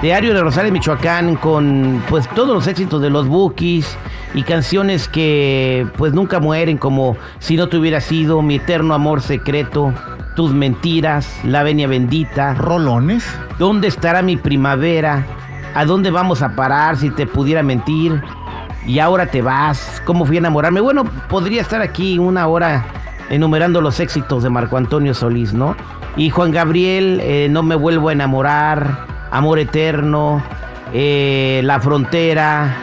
Diario 0.00 0.32
de 0.32 0.40
Rosales, 0.40 0.72
Michoacán, 0.72 1.36
con 1.36 2.02
pues 2.08 2.26
todos 2.30 2.54
los 2.54 2.66
éxitos 2.66 3.02
de 3.02 3.10
los 3.10 3.28
Bukis 3.28 3.98
y 4.32 4.42
canciones 4.42 5.06
que 5.06 5.86
pues 5.98 6.14
nunca 6.14 6.40
mueren 6.40 6.78
como 6.78 7.18
Si 7.40 7.56
no 7.56 7.68
te 7.68 7.76
hubiera 7.76 8.00
sido, 8.00 8.40
Mi 8.40 8.54
eterno 8.54 8.94
amor 8.94 9.20
secreto, 9.20 9.92
Tus 10.34 10.54
mentiras, 10.54 11.40
La 11.44 11.62
venia 11.62 11.86
bendita, 11.86 12.54
Rolones. 12.54 13.22
¿Dónde 13.58 13.88
estará 13.88 14.22
mi 14.22 14.38
primavera? 14.38 15.26
¿A 15.74 15.84
dónde 15.84 16.10
vamos 16.10 16.40
a 16.40 16.56
parar 16.56 16.96
si 16.96 17.10
te 17.10 17.26
pudiera 17.26 17.62
mentir? 17.62 18.22
Y 18.86 18.98
ahora 18.98 19.26
te 19.26 19.42
vas. 19.42 20.02
¿Cómo 20.06 20.24
fui 20.24 20.36
a 20.36 20.38
enamorarme? 20.38 20.80
Bueno, 20.80 21.04
podría 21.28 21.60
estar 21.60 21.82
aquí 21.82 22.18
una 22.18 22.46
hora 22.46 22.82
enumerando 23.28 23.82
los 23.82 24.00
éxitos 24.00 24.42
de 24.42 24.48
Marco 24.48 24.78
Antonio 24.78 25.12
Solís, 25.12 25.52
¿no? 25.52 25.76
Y 26.16 26.30
Juan 26.30 26.50
Gabriel, 26.50 27.20
eh, 27.22 27.48
No 27.50 27.62
me 27.62 27.74
vuelvo 27.74 28.08
a 28.08 28.12
enamorar, 28.12 29.06
Amor 29.30 29.58
eterno, 29.58 30.42
eh, 30.94 31.60
La 31.62 31.78
frontera, 31.78 32.74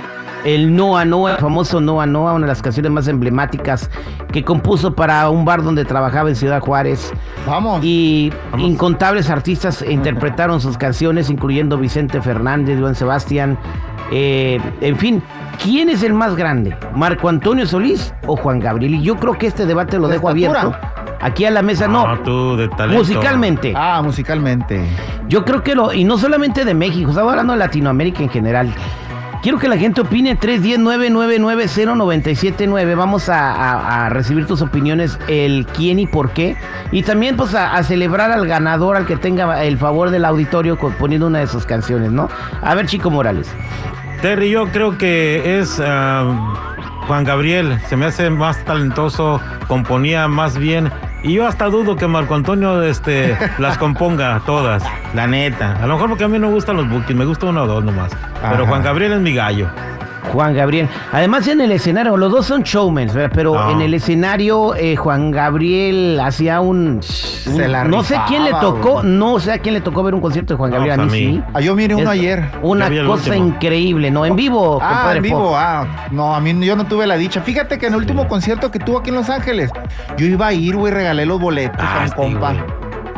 el 0.45 0.75
Noa 0.75 1.05
Noa, 1.05 1.31
el 1.33 1.37
famoso 1.37 1.81
Noa 1.81 2.05
Noa, 2.05 2.33
una 2.33 2.45
de 2.45 2.51
las 2.51 2.61
canciones 2.61 2.91
más 2.91 3.07
emblemáticas 3.07 3.89
que 4.31 4.43
compuso 4.43 4.93
para 4.95 5.29
un 5.29 5.43
bar 5.45 5.63
donde 5.63 5.85
trabajaba 5.85 6.29
en 6.29 6.35
Ciudad 6.35 6.59
Juárez. 6.61 7.11
Vamos. 7.47 7.83
Y 7.83 8.31
incontables 8.57 9.29
artistas 9.29 9.83
interpretaron 9.87 10.61
sus 10.61 10.77
canciones, 10.77 11.29
incluyendo 11.29 11.77
Vicente 11.77 12.21
Fernández, 12.21 12.79
Juan 12.79 12.95
Sebastián. 12.95 13.57
eh, 14.11 14.59
en 14.81 14.97
fin, 14.97 15.21
¿quién 15.63 15.89
es 15.89 16.03
el 16.03 16.13
más 16.13 16.35
grande? 16.35 16.75
¿Marco 16.95 17.29
Antonio 17.29 17.65
Solís 17.67 18.13
o 18.25 18.35
Juan 18.35 18.59
Gabriel? 18.59 18.95
Y 18.95 19.01
yo 19.03 19.17
creo 19.17 19.37
que 19.37 19.47
este 19.47 19.65
debate 19.65 19.99
lo 19.99 20.07
¿De 20.07 20.13
dejo 20.15 20.29
estatura? 20.29 20.61
abierto. 20.61 20.87
Aquí 21.21 21.43
a 21.43 21.51
la 21.51 21.61
mesa 21.61 21.85
no. 21.87 22.07
No, 22.07 22.19
tú 22.21 22.55
de 22.55 22.69
talento. 22.69 22.97
Musicalmente. 23.03 23.73
Ah, 23.75 24.01
musicalmente. 24.01 24.81
Yo 25.27 25.43
creo 25.43 25.61
que 25.63 25.75
lo, 25.75 25.91
y 25.93 26.05
no 26.05 26.17
solamente 26.17 26.63
de 26.63 26.73
México, 26.73 27.09
estaba 27.09 27.31
hablando 27.31 27.51
de 27.53 27.59
Latinoamérica 27.59 28.23
en 28.23 28.29
general. 28.29 28.73
Quiero 29.41 29.57
que 29.57 29.69
la 29.69 29.77
gente 29.77 30.01
opine 30.01 30.37
310-999-0979. 30.37 32.97
Vamos 32.97 33.29
a, 33.29 34.09
recibir 34.09 34.45
tus 34.45 34.61
opiniones, 34.61 35.17
el 35.29 35.65
quién 35.65 35.97
y 35.99 36.07
por 36.07 36.31
qué. 36.31 36.57
Y 36.91 37.03
también 37.03 37.37
pues 37.37 37.55
a, 37.55 37.81
celebrar 37.83 38.31
al 38.31 38.45
ganador, 38.47 38.97
al 38.97 39.05
que 39.05 39.15
tenga 39.15 39.63
el 39.63 39.77
favor 39.77 40.09
del 40.09 40.25
auditorio 40.25 40.77
poniendo 40.77 41.27
una 41.27 41.39
de 41.39 41.47
sus 41.47 41.65
canciones, 41.65 42.11
¿no? 42.11 42.27
A 42.61 42.75
ver, 42.75 42.87
Chico 42.87 43.09
Morales. 43.09 43.49
Terry, 44.21 44.49
yo 44.49 44.67
creo 44.67 44.97
que 44.97 45.59
es 45.59 45.81
ah, 45.81 46.53
Juan 47.07 47.23
Gabriel. 47.23 47.79
Se 47.87 47.95
me 47.95 48.07
hace 48.07 48.29
más 48.29 48.61
talentoso, 48.65 49.39
componía 49.69 50.27
más 50.27 50.57
bien. 50.57 50.91
Y 51.21 51.33
yo 51.33 51.45
hasta 51.45 51.65
dudo 51.65 51.95
que 51.95 52.07
Marco 52.07 52.33
Antonio 52.35 52.81
este, 52.81 53.37
las 53.59 53.77
componga 53.77 54.41
todas, 54.45 54.83
la 55.13 55.27
neta. 55.27 55.73
A 55.81 55.87
lo 55.87 55.95
mejor 55.95 56.09
porque 56.09 56.23
a 56.23 56.27
mí 56.27 56.39
no 56.39 56.47
me 56.47 56.53
gustan 56.53 56.77
los 56.77 56.89
bookies, 56.89 57.15
me 57.17 57.25
gusta 57.25 57.47
uno 57.47 57.63
o 57.63 57.67
dos 57.67 57.83
nomás. 57.83 58.11
Pero 58.41 58.63
Ajá. 58.63 58.67
Juan 58.67 58.83
Gabriel 58.83 59.13
es 59.13 59.19
mi 59.19 59.33
gallo. 59.33 59.69
Juan 60.33 60.53
Gabriel. 60.55 60.87
Además 61.11 61.47
en 61.47 61.61
el 61.61 61.71
escenario, 61.71 62.15
los 62.17 62.31
dos 62.31 62.45
son 62.45 62.63
showmen, 62.63 63.09
pero 63.33 63.53
No. 63.55 63.71
en 63.71 63.81
el 63.81 63.93
escenario 63.93 64.75
eh, 64.75 64.95
Juan 64.95 65.31
Gabriel 65.31 66.19
hacía 66.23 66.59
un... 66.61 66.79
un- 66.97 67.03
Se 67.03 67.67
la 67.67 67.83
no 67.85 68.03
sé 68.03 68.15
quién 68.27 68.43
le 68.43 68.51
tocó, 68.51 69.01
no 69.03 69.39
sé 69.39 69.53
a 69.53 69.57
quién 69.59 69.73
le 69.73 69.81
tocó 69.81 70.03
ver 70.03 70.13
un 70.15 70.21
concierto 70.21 70.53
de 70.53 70.57
Juan 70.57 70.71
No, 70.71 70.77
Gabriel, 70.77 70.97
pues 70.97 71.09
a 71.09 71.11
mí, 71.15 71.25
a 71.25 71.31
sí. 71.31 71.43
Ah, 71.53 71.61
yo 71.61 71.75
miré 71.75 71.95
uno 71.95 72.03
Es 72.11 72.19
ayer. 72.19 72.43
Una 72.61 72.87
cosa 72.89 73.29
último. 73.31 73.35
increíble, 73.47 74.11
¿no? 74.11 74.25
En 74.25 74.35
vivo, 74.35 74.79
Ah, 74.81 74.87
compadre 74.95 75.17
en 75.17 75.23
vivo, 75.23 75.53
ah. 75.55 75.87
No, 76.11 76.35
a 76.35 76.39
mí 76.39 76.55
yo 76.65 76.75
no 76.75 76.85
tuve 76.85 77.07
la 77.07 77.15
dicha. 77.17 77.41
Fíjate 77.41 77.77
que 77.77 77.87
en 77.87 77.93
el 77.93 77.99
último 77.99 78.27
concierto 78.27 78.69
que 78.71 78.79
tuvo 78.79 78.99
aquí 78.99 79.09
en 79.09 79.15
Los 79.15 79.29
Ángeles, 79.29 79.71
yo 80.17 80.25
iba 80.25 80.47
a 80.47 80.53
ir, 80.53 80.75
güey, 80.75 80.93
regalé 80.93 81.25
los 81.25 81.39
boletos 81.39 81.79
Ah, 81.79 82.01
al 82.03 82.09
sí, 82.09 82.15
compa. 82.15 82.53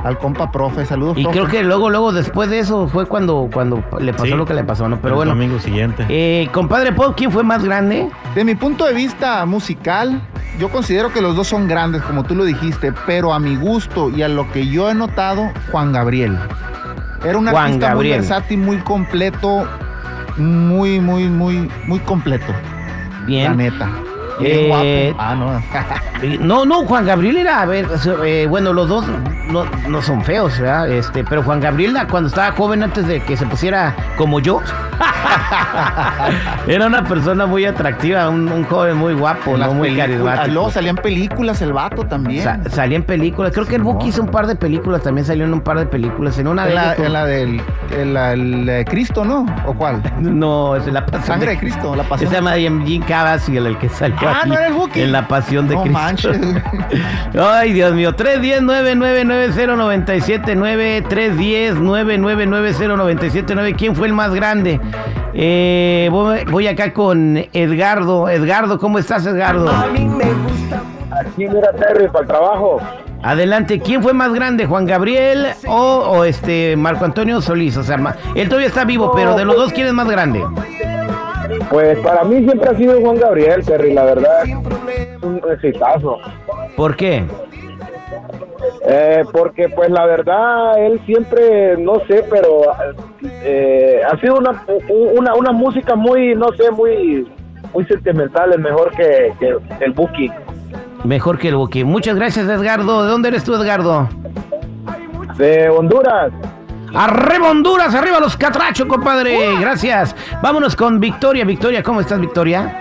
Al 0.03 0.17
compa 0.17 0.51
profe, 0.51 0.85
saludos, 0.85 1.17
Y 1.17 1.23
profe. 1.23 1.37
creo 1.39 1.49
que 1.51 1.63
luego, 1.63 1.89
luego 1.91 2.11
después 2.11 2.49
de 2.49 2.59
eso 2.59 2.87
fue 2.87 3.05
cuando, 3.05 3.49
cuando 3.53 3.83
le 3.99 4.11
pasó 4.13 4.25
Sí. 4.25 4.31
lo 4.31 4.45
que 4.45 4.53
le 4.55 4.63
pasó, 4.63 4.89
¿no? 4.89 4.97
Pero 4.97 5.09
el 5.09 5.15
bueno. 5.15 5.31
domingo 5.33 5.59
siguiente. 5.59 6.05
Eh, 6.09 6.49
compadre 6.51 6.91
Pop, 6.91 7.13
¿quién 7.15 7.31
fue 7.31 7.43
más 7.43 7.63
grande? 7.63 8.09
De 8.33 8.43
mi 8.43 8.55
punto 8.55 8.85
de 8.85 8.93
vista 8.93 9.45
musical, 9.45 10.19
yo 10.59 10.69
considero 10.69 11.13
que 11.13 11.21
los 11.21 11.35
dos 11.35 11.47
son 11.47 11.67
grandes, 11.67 12.01
como 12.01 12.23
tú 12.23 12.33
lo 12.35 12.45
dijiste, 12.45 12.93
pero 13.05 13.31
a 13.33 13.39
mi 13.39 13.55
gusto 13.55 14.09
y 14.09 14.23
a 14.23 14.27
lo 14.27 14.51
que 14.51 14.67
yo 14.67 14.89
he 14.89 14.95
notado, 14.95 15.51
Juan 15.71 15.91
Gabriel. 15.91 16.37
Era 17.23 17.37
un 17.37 17.47
Juan 17.47 17.65
artista 17.65 17.89
Gabriel. 17.89 18.17
muy 18.17 18.27
versátil, 18.27 18.57
muy 18.57 18.77
completo, 18.77 19.67
muy, 20.37 20.99
muy, 20.99 21.25
muy, 21.29 21.69
muy 21.85 21.99
completo. 21.99 22.51
La 23.21 23.25
Bien. 23.27 23.57
neta. 23.57 23.87
Bien 24.41 24.57
Eh, 24.59 25.13
guapo. 25.13 25.23
Ah, 25.23 25.35
no. 25.35 25.61
No, 26.39 26.65
no, 26.65 26.85
Juan 26.85 27.05
Gabriel 27.05 27.37
era, 27.37 27.61
a 27.61 27.65
ver, 27.65 27.87
eh, 28.23 28.45
bueno, 28.47 28.73
los 28.73 28.87
dos 28.87 29.05
no, 29.47 29.65
no 29.89 30.01
son 30.03 30.23
feos, 30.23 30.59
¿verdad? 30.59 30.87
Este, 30.87 31.23
pero 31.23 31.41
Juan 31.41 31.59
Gabriel 31.59 31.97
cuando 32.11 32.29
estaba 32.29 32.51
joven, 32.51 32.83
antes 32.83 33.07
de 33.07 33.21
que 33.21 33.35
se 33.35 33.47
pusiera 33.47 33.95
como 34.17 34.39
yo, 34.39 34.61
era 36.67 36.87
una 36.87 37.03
persona 37.03 37.45
muy 37.45 37.65
atractiva, 37.65 38.29
un, 38.29 38.49
un 38.51 38.63
joven 38.65 38.97
muy 38.97 39.13
guapo, 39.13 39.55
Las 39.57 39.67
¿no? 39.69 39.75
Muy 39.75 39.95
carismático. 39.95 40.53
Luego 40.53 40.71
salían 40.71 40.95
películas 40.97 41.61
el 41.61 41.71
vato 41.73 42.03
también. 42.05 42.43
Sa- 42.43 42.59
salía 42.69 42.97
en 42.97 43.03
películas, 43.03 43.51
creo 43.53 43.65
que 43.65 43.75
el 43.75 43.83
Buki 43.83 44.07
hizo 44.09 44.21
un 44.21 44.29
par 44.29 44.47
de 44.47 44.55
películas, 44.55 45.01
también 45.03 45.25
salió 45.25 45.45
en 45.45 45.53
un 45.53 45.61
par 45.61 45.77
de 45.79 45.85
películas, 45.85 46.37
en 46.39 46.47
una 46.47 46.65
de 46.65 46.73
la, 46.73 46.95
en 46.95 47.13
la 47.13 47.25
del 47.25 47.61
en 47.97 48.13
la- 48.13 48.33
el 48.33 48.65
de 48.65 48.85
Cristo, 48.85 49.23
¿no? 49.25 49.45
¿O 49.65 49.73
cuál? 49.73 50.01
No, 50.21 50.75
es 50.75 50.85
la 50.87 51.05
pasión 51.05 51.23
Sangre 51.23 51.51
de 51.51 51.57
Cristo, 51.59 51.95
la 51.95 52.03
pasión. 52.03 52.29
Se 52.29 52.35
llama 52.37 52.53
Jim 52.53 52.85
Jim 52.85 53.03
Caviezel, 53.03 53.65
el 53.67 53.77
que 53.77 53.89
salió 53.89 54.15
Ah, 54.27 54.37
aquí 54.39 54.49
no 54.49 54.55
era 54.55 54.67
el 54.67 54.73
Buki. 54.73 55.01
en 55.01 55.11
la 55.11 55.27
pasión 55.27 55.67
de 55.67 55.75
No 55.75 55.81
Cristo. 55.83 55.99
manches. 56.01 56.39
Ay, 57.39 57.73
Dios 57.73 57.93
mío. 57.93 58.15
310-999-0979. 58.15 61.03
310-999-0979. 61.07 63.75
¿Quién 63.77 63.95
fue 63.95 64.07
el 64.07 64.13
más 64.13 64.33
grande? 64.33 64.79
Eh, 65.33 66.09
voy, 66.11 66.39
voy 66.49 66.67
acá 66.67 66.93
con 66.93 67.37
Edgardo. 67.53 68.29
Edgardo, 68.29 68.77
¿cómo 68.79 68.97
estás, 68.99 69.25
Edgardo? 69.25 69.69
Aquí 69.71 71.47
mira 71.47 71.71
Terry 71.73 72.07
para 72.07 72.21
el 72.21 72.27
trabajo. 72.27 72.79
Adelante. 73.23 73.79
¿Quién 73.79 74.01
fue 74.01 74.13
más 74.13 74.33
grande, 74.33 74.65
Juan 74.65 74.85
Gabriel 74.85 75.47
o, 75.67 75.75
o 75.75 76.23
este 76.23 76.75
Marco 76.75 77.05
Antonio 77.05 77.39
Solís? 77.41 77.77
O 77.77 77.83
sea, 77.83 77.97
ma- 77.97 78.15
él 78.35 78.47
todavía 78.49 78.67
está 78.67 78.83
vivo, 78.85 79.11
pero 79.15 79.35
de 79.35 79.45
los 79.45 79.55
dos, 79.55 79.71
¿quién 79.73 79.87
es 79.87 79.93
más 79.93 80.09
grande? 80.09 80.43
Pues 81.69 81.99
para 81.99 82.23
mí 82.23 82.43
siempre 82.43 82.69
ha 82.69 82.75
sido 82.75 82.99
Juan 83.01 83.19
Gabriel, 83.19 83.63
Terry, 83.63 83.93
la 83.93 84.05
verdad. 84.05 84.43
Un 85.21 85.41
exitazo. 85.53 86.17
¿Por 86.75 86.95
qué? 86.95 87.23
Eh, 88.93 89.23
porque 89.31 89.69
pues 89.69 89.89
la 89.89 90.05
verdad, 90.05 90.85
él 90.85 90.99
siempre, 91.05 91.77
no 91.77 92.01
sé, 92.07 92.25
pero 92.29 92.63
eh, 93.23 94.01
ha 94.05 94.19
sido 94.19 94.35
una, 94.35 94.65
una, 95.13 95.33
una 95.33 95.51
música 95.53 95.95
muy, 95.95 96.35
no 96.35 96.49
sé, 96.57 96.69
muy, 96.71 97.31
muy 97.73 97.85
sentimental, 97.85 98.51
es 98.51 98.59
mejor 98.59 98.91
que, 98.91 99.31
que 99.39 99.55
el 99.79 99.93
Buki. 99.93 100.29
Mejor 101.05 101.39
que 101.39 101.47
el 101.47 101.55
Buki. 101.55 101.85
Muchas 101.85 102.17
gracias, 102.17 102.49
Edgardo. 102.49 103.03
¿De 103.03 103.09
dónde 103.09 103.29
eres 103.29 103.45
tú, 103.45 103.55
Edgardo? 103.55 104.09
De 105.37 105.69
Honduras. 105.69 106.33
Arriba 106.93 107.49
Honduras, 107.49 107.95
arriba 107.95 108.19
los 108.19 108.35
catrachos, 108.35 108.85
compadre. 108.87 109.55
Gracias. 109.61 110.13
Vámonos 110.43 110.75
con 110.75 110.99
Victoria. 110.99 111.45
Victoria, 111.45 111.81
¿cómo 111.81 112.01
estás, 112.01 112.19
Victoria? 112.19 112.80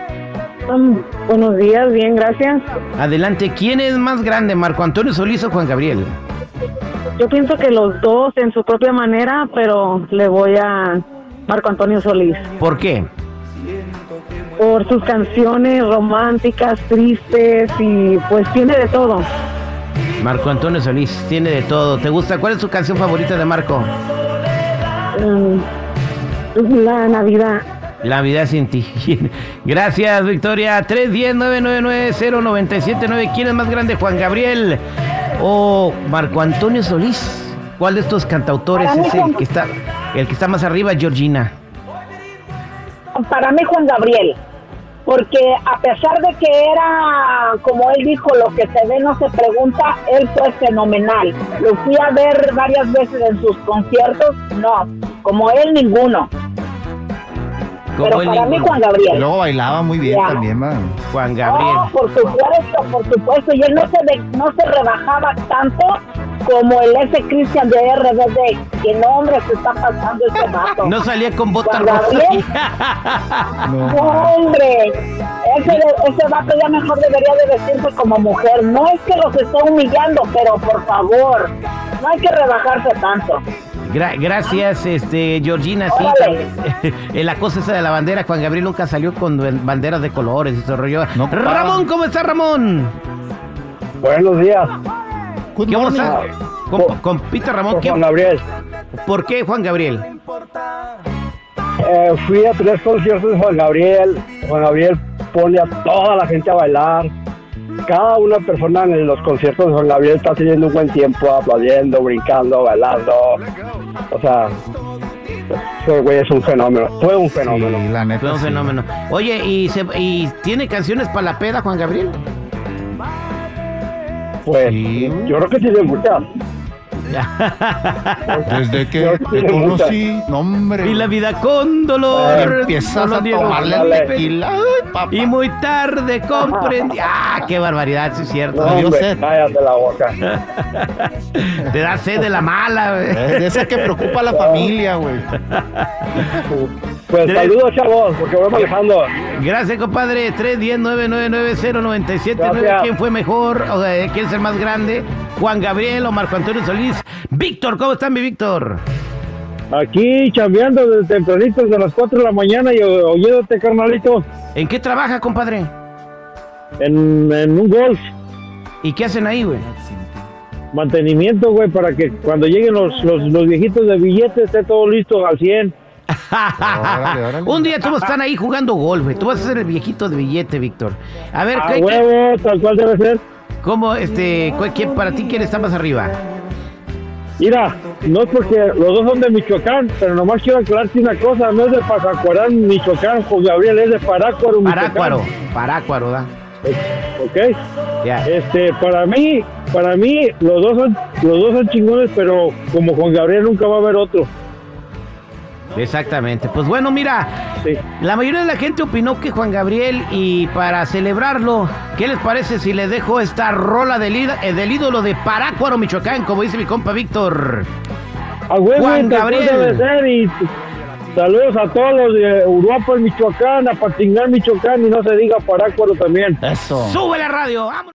Buenos 1.26 1.56
días, 1.56 1.92
bien, 1.92 2.16
gracias. 2.16 2.62
Adelante. 2.98 3.52
¿Quién 3.56 3.80
es 3.80 3.96
más 3.98 4.22
grande, 4.22 4.54
Marco 4.54 4.82
Antonio 4.82 5.12
Solís 5.12 5.42
o 5.44 5.50
Juan 5.50 5.68
Gabriel? 5.68 6.04
Yo 7.18 7.28
pienso 7.28 7.56
que 7.56 7.70
los 7.70 8.00
dos 8.00 8.32
en 8.36 8.52
su 8.52 8.62
propia 8.64 8.92
manera, 8.92 9.48
pero 9.54 10.06
le 10.10 10.28
voy 10.28 10.56
a 10.56 11.00
Marco 11.46 11.68
Antonio 11.68 12.00
Solís. 12.00 12.36
¿Por 12.58 12.78
qué? 12.78 13.04
por 14.60 14.86
sus 14.88 15.02
canciones 15.04 15.82
románticas, 15.82 16.78
tristes 16.80 17.70
y 17.78 18.18
pues 18.28 18.46
tiene 18.52 18.76
de 18.76 18.88
todo. 18.88 19.22
Marco 20.22 20.50
Antonio 20.50 20.82
Solís 20.82 21.10
tiene 21.30 21.50
de 21.50 21.62
todo. 21.62 21.96
¿Te 21.96 22.10
gusta? 22.10 22.36
¿Cuál 22.36 22.52
es 22.52 22.58
tu 22.58 22.68
canción 22.68 22.98
favorita 22.98 23.38
de 23.38 23.44
Marco? 23.46 23.82
Mm, 25.18 26.84
la 26.84 27.08
Navidad. 27.08 27.62
La 28.02 28.22
vida 28.22 28.46
sin 28.46 28.66
ti. 28.68 29.30
Gracias, 29.64 30.24
Victoria. 30.24 30.80
310-999-0979. 30.86 33.32
¿Quién 33.34 33.48
es 33.48 33.54
más 33.54 33.68
grande, 33.70 33.94
Juan 33.96 34.18
Gabriel 34.18 34.78
o 35.42 35.92
Marco 36.08 36.40
Antonio 36.40 36.82
Solís? 36.82 37.36
¿Cuál 37.78 37.94
de 37.94 38.00
estos 38.00 38.24
cantautores 38.26 38.90
es 38.96 39.14
el 39.14 39.20
Juan- 39.20 39.34
que 39.34 39.44
está, 39.44 39.66
el 40.14 40.26
que 40.26 40.32
está 40.32 40.48
más 40.48 40.64
arriba, 40.64 40.92
Georgina? 40.98 41.52
Para 43.28 43.52
mí 43.52 43.62
Juan 43.64 43.86
Gabriel, 43.86 44.34
porque 45.04 45.38
a 45.66 45.78
pesar 45.80 46.16
de 46.20 46.32
que 46.38 46.46
era, 46.72 47.52
como 47.62 47.90
él 47.90 48.04
dijo, 48.04 48.28
lo 48.36 48.46
que 48.54 48.62
se 48.66 48.86
ve 48.86 48.98
no 49.00 49.14
se 49.18 49.28
pregunta, 49.30 49.96
él 50.18 50.26
fue 50.36 50.50
fenomenal. 50.52 51.34
Lo 51.60 51.74
fui 51.84 51.94
a 52.00 52.10
ver 52.12 52.50
varias 52.54 52.90
veces 52.92 53.20
en 53.30 53.40
sus 53.42 53.56
conciertos, 53.58 54.34
no, 54.56 54.88
como 55.22 55.50
él 55.50 55.74
ninguno. 55.74 56.30
Pero 57.96 58.18
para 58.18 58.30
mí 58.46 58.50
ninguno. 58.50 58.66
Juan 58.66 58.78
Y 58.78 58.82
Gabriel. 58.82 59.18
luego 59.20 59.38
bailaba 59.38 59.82
muy 59.82 59.98
bien 59.98 60.18
Ya. 60.18 60.28
también, 60.28 60.58
man. 60.58 60.92
Juan 61.12 61.34
Gabriel. 61.34 61.76
Oh, 61.76 61.88
por 61.92 62.14
supuesto, 62.14 62.82
por 62.90 63.04
supuesto. 63.12 63.54
Y 63.54 63.62
él 63.62 63.74
no 63.74 63.82
se, 63.82 64.04
de- 64.06 64.22
no 64.38 64.46
se 64.58 64.66
rebajaba 64.66 65.34
tanto 65.48 65.86
como 66.50 66.80
el 66.80 66.96
ese 66.96 67.22
Cristian 67.24 67.68
de 67.68 67.78
RBD. 67.96 68.80
Que 68.82 68.94
no, 68.94 69.06
hombre, 69.18 69.38
se 69.46 69.52
está 69.54 69.72
pasando 69.74 70.24
ese 70.26 70.48
vato. 70.48 70.86
No 70.86 71.02
salía 71.04 71.30
con 71.36 71.52
rosas. 71.54 71.82
Gabriel. 71.84 72.44
No. 73.70 73.88
No, 74.00 74.34
hombre, 74.34 74.88
ese, 75.56 75.78
ese 76.08 76.28
vato 76.30 76.54
ya 76.60 76.68
mejor 76.68 76.98
debería 77.00 77.34
de 77.46 77.52
vestirse 77.56 77.94
como 77.96 78.16
mujer. 78.16 78.62
No 78.64 78.86
es 78.88 79.00
que 79.02 79.16
los 79.16 79.34
esté 79.36 79.62
humillando, 79.70 80.22
pero 80.32 80.54
por 80.56 80.84
favor, 80.86 81.50
no 82.02 82.08
hay 82.08 82.18
que 82.20 82.28
rebajarse 82.30 82.88
tanto. 83.00 83.40
Gra- 83.92 84.16
gracias, 84.20 84.86
este, 84.86 85.40
Georgina. 85.42 85.88
Sí, 87.12 87.22
la 87.22 87.34
cosa 87.36 87.60
esa 87.60 87.72
de 87.72 87.82
la 87.82 87.90
bandera, 87.90 88.22
Juan 88.24 88.42
Gabriel 88.42 88.64
nunca 88.64 88.86
salió 88.86 89.12
con 89.14 89.38
ban- 89.38 89.64
banderas 89.64 90.00
de 90.00 90.10
colores 90.10 90.54
y 90.56 90.62
se 90.62 90.76
rollo. 90.76 91.04
No, 91.16 91.28
pa. 91.28 91.36
Ramón, 91.36 91.86
¿cómo 91.86 92.04
está 92.04 92.22
Ramón? 92.22 92.86
Buenos 94.00 94.38
días, 94.40 94.68
¿Qué 95.56 95.76
vamos 95.76 95.98
a 95.98 96.22
con, 96.70 96.98
con 96.98 97.20
Peter 97.20 97.54
Ramón? 97.54 97.80
¿qué- 97.80 97.90
Juan 97.90 98.00
Gabriel. 98.00 98.40
¿Por 99.06 99.24
qué 99.26 99.42
Juan 99.42 99.62
Gabriel? 99.62 100.00
Eh, 101.88 102.14
fui 102.26 102.46
a 102.46 102.52
tres 102.52 102.80
conciertos 102.82 103.32
de 103.32 103.38
Juan 103.38 103.56
Gabriel. 103.56 104.18
Juan 104.48 104.62
Gabriel 104.62 104.98
pone 105.32 105.58
a 105.58 105.64
toda 105.82 106.16
la 106.16 106.26
gente 106.26 106.50
a 106.50 106.54
bailar. 106.54 107.06
Cada 107.90 108.18
una 108.18 108.38
persona 108.38 108.84
en 108.84 109.04
los 109.04 109.20
conciertos 109.22 109.66
de 109.66 109.72
Juan 109.72 109.88
Gabriel 109.88 110.14
está 110.16 110.32
teniendo 110.32 110.68
un 110.68 110.72
buen 110.72 110.88
tiempo, 110.90 111.28
aplaudiendo, 111.34 112.00
brincando, 112.00 112.62
bailando. 112.62 113.12
O 114.12 114.20
sea, 114.20 114.46
ese 115.82 115.98
güey 116.00 116.18
es 116.18 116.30
un 116.30 116.40
fenómeno. 116.40 116.86
Fue 117.00 117.16
un 117.16 117.28
fenómeno. 117.28 117.76
Sí, 117.78 117.88
la 117.88 118.04
neta. 118.04 118.20
Fue 118.20 118.30
un 118.32 118.38
sí. 118.38 118.44
fenómeno. 118.44 118.84
Oye, 119.10 119.44
¿y, 119.44 119.68
se- 119.70 119.84
¿y 119.96 120.28
tiene 120.44 120.68
canciones 120.68 121.08
para 121.08 121.22
la 121.32 121.38
peda, 121.40 121.62
Juan 121.62 121.78
Gabriel? 121.80 122.10
Pues 124.44 124.68
Sí. 124.68 125.10
yo 125.26 125.36
creo 125.38 125.48
que 125.48 125.58
tiene 125.58 125.82
muchas. 125.82 126.22
Desde 128.58 128.88
que 128.88 129.00
Yo 129.02 129.18
te 129.30 129.46
conocí, 129.46 130.20
no 130.28 130.40
hombre. 130.40 130.90
Y 130.90 130.94
la 130.94 131.06
vida 131.06 131.32
con 131.34 131.86
dolor. 131.86 132.60
Empiezas 132.60 132.92
solo 132.92 133.16
a 133.16 133.22
tomarle 133.22 133.76
el 133.76 134.06
tequila. 134.06 134.50
Ay, 134.52 134.90
papá. 134.92 135.08
Y 135.14 135.26
muy 135.26 135.48
tarde 135.60 136.20
comprendí. 136.20 136.98
¡Ah, 137.02 137.40
qué 137.46 137.58
barbaridad! 137.58 138.12
Sí, 138.14 138.22
es 138.22 138.28
cierto. 138.28 138.64
No, 138.64 138.72
hombre, 138.72 138.98
sed. 139.00 139.18
cállate 139.20 139.60
la 139.60 139.72
boca. 139.72 140.12
Te 141.72 141.78
da 141.80 141.96
sed 141.98 142.20
de 142.20 142.30
la 142.30 142.40
mala, 142.40 142.94
güey. 142.94 143.10
Eh, 143.10 143.38
De 143.40 143.46
esa 143.46 143.66
que 143.66 143.78
preocupa 143.78 144.20
a 144.20 144.24
la 144.24 144.32
familia, 144.34 144.96
güey. 144.96 145.16
Pues 147.08 147.24
Tres. 147.26 147.36
saludos, 147.38 147.74
chavos, 147.74 148.16
porque 148.18 148.36
voy 148.36 148.50
manejando. 148.50 149.02
Gracias, 149.40 149.78
compadre. 149.78 150.32
310-999-0979. 150.34 152.36
Gracias. 152.36 152.82
¿Quién 152.82 152.96
fue 152.96 153.10
mejor? 153.10 153.62
O 153.70 153.82
sea, 153.82 154.08
¿Quién 154.12 154.26
es 154.26 154.32
el 154.32 154.40
más 154.40 154.56
grande? 154.58 155.02
¿Juan 155.40 155.60
Gabriel 155.60 156.04
o 156.06 156.12
Marco 156.12 156.36
Antonio 156.36 156.64
Solís? 156.64 156.96
Víctor, 157.30 157.78
¿cómo 157.78 157.92
están, 157.92 158.12
mi 158.12 158.20
Víctor? 158.20 158.76
Aquí 159.72 160.30
chambeando 160.32 160.86
desde 160.86 161.14
tempranito, 161.14 161.62
desde 161.62 161.78
las 161.78 161.94
4 161.94 162.18
de 162.18 162.24
la 162.24 162.32
mañana 162.32 162.72
y 162.74 162.82
oyéndote, 162.82 163.58
carnalito, 163.58 164.22
¿En 164.54 164.66
qué 164.68 164.78
trabaja, 164.80 165.20
compadre? 165.20 165.64
en, 166.80 167.30
en 167.32 167.58
un 167.58 167.68
golf. 167.68 167.98
¿Y 168.82 168.92
qué 168.92 169.04
hacen 169.06 169.26
ahí, 169.26 169.44
güey? 169.44 169.58
Mantenimiento, 170.72 171.50
güey, 171.52 171.68
para 171.68 171.94
que 171.94 172.10
cuando 172.10 172.46
lleguen 172.46 172.74
los, 172.74 173.02
los, 173.04 173.22
los 173.32 173.46
viejitos 173.46 173.86
de 173.86 173.96
billetes 173.96 174.44
esté 174.44 174.62
todo 174.64 174.88
listo 174.88 175.26
al 175.26 175.38
100. 175.38 175.72
Órale, 176.60 177.24
órale. 177.24 177.42
Un 177.50 177.62
día 177.62 177.78
todos 177.78 178.02
están 178.02 178.20
ahí 178.20 178.36
jugando 178.36 178.74
golf, 178.74 179.04
güey. 179.04 179.16
Tú 179.16 179.26
vas 179.26 179.40
a 179.40 179.48
ser 179.48 179.58
el 179.58 179.64
viejito 179.64 180.08
de 180.08 180.16
billete, 180.16 180.58
Víctor. 180.58 180.92
A 181.32 181.44
ver, 181.44 181.58
A 181.58 181.66
¿qué, 181.68 181.74
qué- 181.74 181.80
huevo, 181.84 182.36
tal 182.42 182.60
cual 182.60 182.76
debe 182.76 182.96
ser. 182.96 183.18
¿Cómo, 183.62 183.94
este, 183.94 184.54
quién, 184.74 184.94
para 184.94 185.12
ti, 185.12 185.26
quién 185.28 185.42
está 185.42 185.58
más 185.58 185.72
arriba? 185.72 186.10
Mira, 187.38 187.74
no 188.06 188.22
es 188.22 188.28
porque 188.28 188.58
los 188.58 188.76
dos 188.76 189.08
son 189.08 189.20
de 189.20 189.30
Michoacán, 189.30 189.90
pero 189.98 190.14
nomás 190.14 190.42
quiero 190.42 190.58
aclararte 190.58 191.00
una 191.00 191.14
cosa, 191.14 191.50
no 191.50 191.64
es 191.64 191.72
de 191.72 191.78
Pazacuarán, 191.78 192.66
Michoacán, 192.66 193.22
Juan 193.22 193.44
Gabriel, 193.44 193.78
es 193.78 193.90
de 193.90 193.98
Parácuaro, 193.98 194.60
Michoacán. 194.60 194.92
Parácuaro. 194.92 195.22
Parácuaro, 195.54 196.10
¿da? 196.10 196.26
¿Ok? 197.24 197.56
Ya. 198.04 198.28
Este, 198.28 198.72
para 198.74 199.06
mí, 199.06 199.42
para 199.72 199.96
mí, 199.96 200.28
los 200.40 200.62
dos 200.62 200.78
son, 200.78 200.96
los 201.22 201.40
dos 201.40 201.52
son 201.54 201.68
chingones, 201.68 202.10
pero 202.14 202.48
como 202.72 202.94
Juan 202.94 203.14
Gabriel 203.14 203.44
nunca 203.44 203.66
va 203.66 203.76
a 203.76 203.78
haber 203.78 203.96
otro. 203.96 204.26
Exactamente. 205.76 206.48
Pues 206.52 206.66
bueno, 206.66 206.90
mira, 206.90 207.28
Sí. 207.62 207.74
la 208.02 208.16
mayoría 208.16 208.40
de 208.40 208.46
la 208.46 208.56
gente 208.56 208.82
opinó 208.82 209.20
que 209.20 209.30
Juan 209.30 209.50
Gabriel 209.52 210.02
y 210.10 210.46
para 210.48 210.84
celebrarlo, 210.86 211.68
¿qué 211.96 212.08
les 212.08 212.18
parece 212.18 212.58
si 212.58 212.72
les 212.72 212.90
dejo 212.90 213.20
esta 213.20 213.52
rola 213.52 213.98
del, 213.98 214.16
eh, 214.16 214.52
del 214.54 214.72
ídolo 214.72 215.02
de 215.02 215.14
Parácuaro, 215.14 215.78
Michoacán, 215.78 216.24
como 216.24 216.42
dice 216.42 216.56
mi 216.58 216.64
compa 216.64 216.92
Víctor? 216.92 217.64
A 218.48 218.54
huevo, 218.58 218.82
Juan 218.82 219.08
Gabriel. 219.08 219.46
y 220.08 220.28
saludos 221.14 221.56
a 221.56 221.68
todos 221.72 221.92
los 221.94 222.14
de 222.14 222.46
Uruapan, 222.46 223.02
Michoacán, 223.02 223.68
a 223.68 223.72
Patingar, 223.74 224.28
Michoacán, 224.28 224.84
y 224.84 224.88
no 224.90 225.02
se 225.02 225.16
diga 225.16 225.36
Parácuaro 225.46 225.94
también. 225.94 226.36
Eso. 226.42 226.88
¡Sube 226.88 227.18
la 227.18 227.28
radio! 227.28 227.66
¡Vámonos! 227.66 227.86